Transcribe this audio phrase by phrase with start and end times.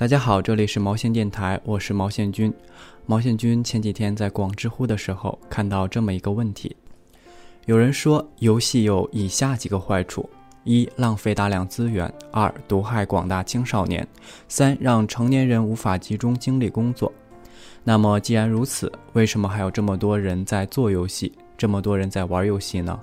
[0.00, 2.50] 大家好，这里是毛线电台，我是毛线君。
[3.04, 6.74] 毛线君前几天在逛知乎的时候，看到这么一个问题：
[7.66, 10.26] 有人说游戏有以下几个坏处：
[10.64, 14.02] 一、浪费大量资源；二、毒害广大青少年；
[14.48, 17.12] 三、让成年人无法集中精力工作。
[17.84, 22.98] 那么既然如此，为什么还有这么多人在做游戏，这么多人在玩游戏呢？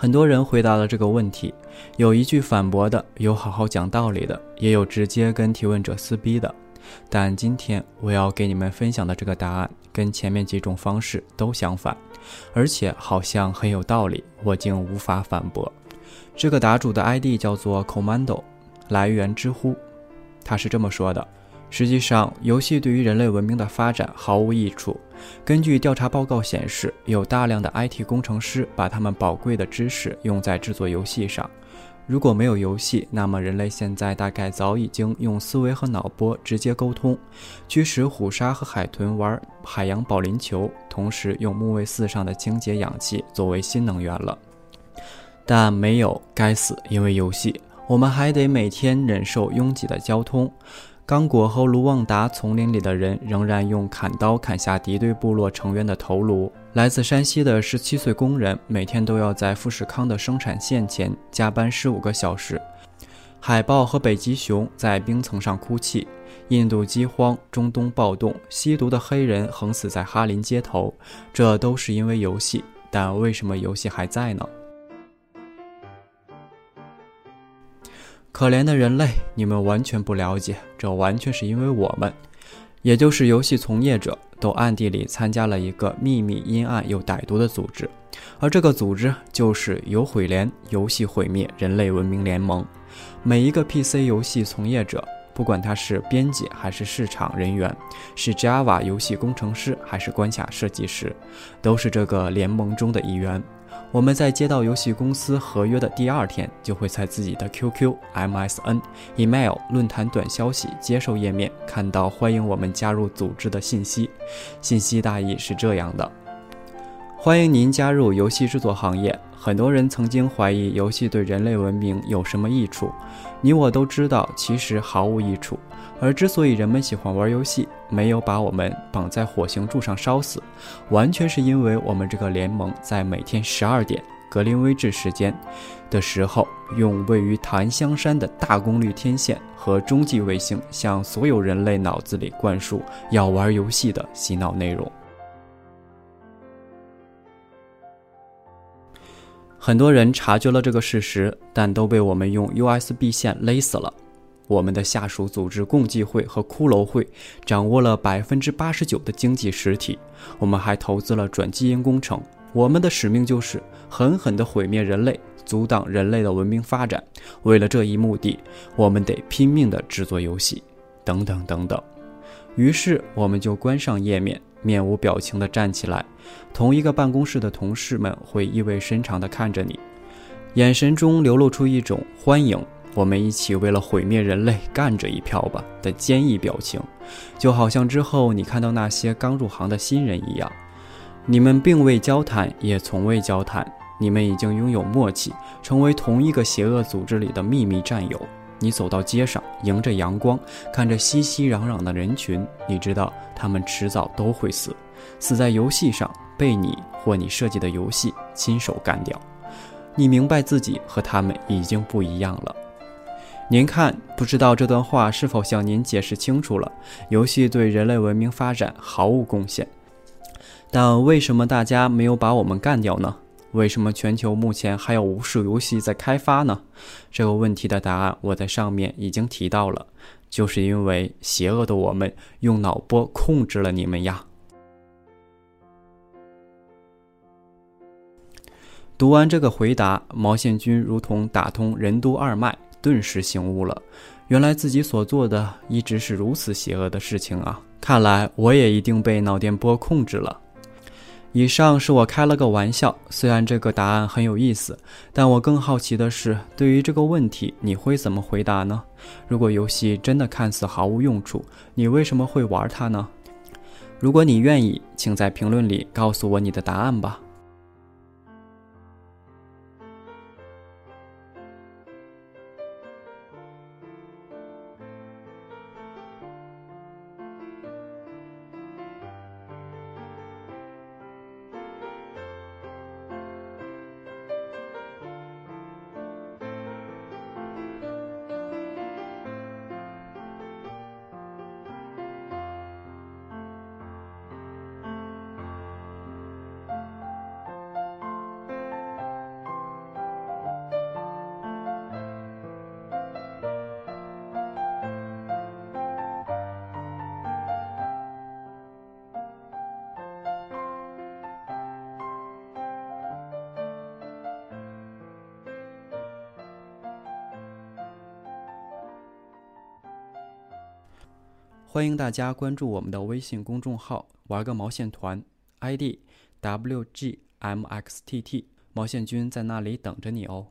[0.00, 1.52] 很多人回答了这个问题，
[1.98, 6.54] 有一句反驳的，有好好讲道理的，也有直接跟提问者撕逼的。
[7.10, 11.94] 但今天我要给你们分享的这个答案，跟前面几种方式都相反，
[12.54, 15.70] 而且好像很有道理，我竟无法反驳。
[16.34, 18.42] 这个答主的 ID 叫做 Commando，
[18.88, 19.76] 来源知乎，
[20.42, 21.28] 他是这么说的。
[21.68, 24.98] 实际上，游戏对于人类文明的发展毫无益处。
[25.44, 31.48] 根据调查报告显示，有大量的 IT 工程师把他们宝贵的知识用在制作游戏上。
[32.06, 37.16] 如果没有游戏，那么人类现在大概早已经用思维和脑波直接沟通，
[37.68, 44.36] 驱使虎鲨和海豚玩海洋保龄球，同时用木卫四上的清洁氧气作为新能源了。
[45.46, 46.76] 但没有，该死！
[46.88, 50.52] 因为游戏，我们还得每天忍受拥挤的交通。
[51.10, 56.52] 刚果和卢旺达丛林里的人仍然用砍刀砍下敌对部落成员的头颅。
[56.74, 62.62] 来自山西的十七岁工人每天都要在富士康的生产线前加班十五个小时。
[63.40, 66.06] 海豹和北极熊在冰层上哭泣。
[66.50, 70.94] 印度饥荒、中东暴动、吸毒的黑人横死在哈林街头，
[71.32, 72.62] 这都是因为游戏。
[72.88, 74.48] 但为什么游戏还在呢？
[78.32, 82.12] 可怜的人类，你们完全不了解，这完全是因为我们，
[82.82, 87.90] 也就是游戏从业者，都暗地里参加了一个秘密、阴暗又歹毒的组织，
[88.38, 92.64] 而这个组织就是游毁联游戏毁灭人类文明联盟。
[93.22, 97.74] 每一个 PC 游戏从业者，不管他是编辑还是市场人员，
[98.14, 101.14] 是 Java 游戏工程师还是关卡设计师，
[101.60, 103.42] 都是这个联盟中的一员。
[103.92, 108.80] 我们在接到游戏公司合约的第二天，就会在自己的 QQ、MSN、
[109.16, 114.08] Email、论坛短消息接受页面看到欢迎我们加入组织的信息。
[114.60, 116.10] 信息大意是这样的：
[117.16, 119.18] 欢迎您加入游戏制作行业。
[119.42, 122.92] 很多人曾经怀疑游戏对人类文明有什么益处，
[123.40, 125.58] 你我都知道，其实毫无益处。
[125.98, 130.42] 而之所以人们喜欢玩游戏，没有把我们绑在火星柱上烧死，
[130.90, 135.34] 完全是因为我们这个联盟在每天十二点格林威治时间
[135.88, 136.46] 的时候，
[136.76, 144.92] 用位于檀香山的大功率天线和中继卫星，向所有人类脑子里灌输要玩游戏的洗脑内容。
[149.62, 153.92] 很多人察觉了这个事实，但都被我们用 USB 线勒死了。
[154.46, 157.06] 我们的下属组织共济会和骷髅会
[157.44, 159.98] 掌握了百分之八十九的经济实体。
[160.38, 162.18] 我们还投资了转基因工程。
[162.54, 167.04] 我们的使命就是狠狠地毁灭人类，阻挡人类的文明发展。
[167.42, 168.38] 为了这一目的，
[168.76, 170.62] 我们得拼命地制作游戏，
[171.04, 171.78] 等等等等。
[172.56, 176.04] 于是，我们就关上页面，面无表情地站起来。
[176.52, 179.78] 同一个办公室的同事们会意味深长地看着你，
[180.54, 182.58] 眼神中流露出一种欢迎。
[182.94, 186.80] 我们一起为了毁灭人类干这一票吧的坚毅表情，
[187.38, 190.50] 就好像之后你看到那些刚入行的新人一样。
[191.24, 193.64] 你们并未交谈，也从未交谈，
[194.00, 195.32] 你们已经拥有默契，
[195.62, 198.20] 成为同一个邪恶组织里的秘密战友。
[198.60, 200.38] 你走到街上，迎着阳光，
[200.72, 204.76] 看着熙熙攘攘的人群，你知道他们迟早都会死，
[205.18, 209.18] 死在游戏上，被你或你设计的游戏亲手干掉。
[209.96, 212.54] 你明白自己和他们已经不一样了。
[213.48, 216.70] 您看，不知道这段话是否向您解释清楚了？
[217.08, 219.66] 游戏对人类文明发展毫无贡献，
[220.70, 223.16] 但为什么大家没有把我们干掉呢？
[223.52, 226.60] 为什么全球目前还有无数游戏在开发呢？
[227.10, 229.86] 这个问题的答案我在上面已经提到了，
[230.28, 234.24] 就是因为邪恶的我们用脑波控制了你们呀。
[238.96, 242.56] 读完这个回答，毛线君如同打通任督二脉。
[242.82, 243.82] 顿时醒悟了，
[244.28, 247.60] 原来自己所做的一直是如此邪恶的事情啊！
[247.78, 250.40] 看来我也一定被脑电波控制了。
[251.32, 254.76] 以上是我开了个玩笑，虽然这个答案很有意思，
[255.12, 258.82] 但我更好奇的是，对于这个问题，你会怎么回答呢？
[259.28, 261.44] 如果游戏真的看似毫无用处，
[261.74, 263.06] 你为什么会玩它呢？
[264.00, 267.20] 如果你愿意，请在评论里告诉我你的答案吧。
[321.72, 325.22] 欢迎大家关注我们的微信公众号“玩个毛线团
[325.60, 326.00] ”，ID
[326.42, 327.14] WGMXTT，
[328.72, 330.48] 毛线君在那里等着你哦。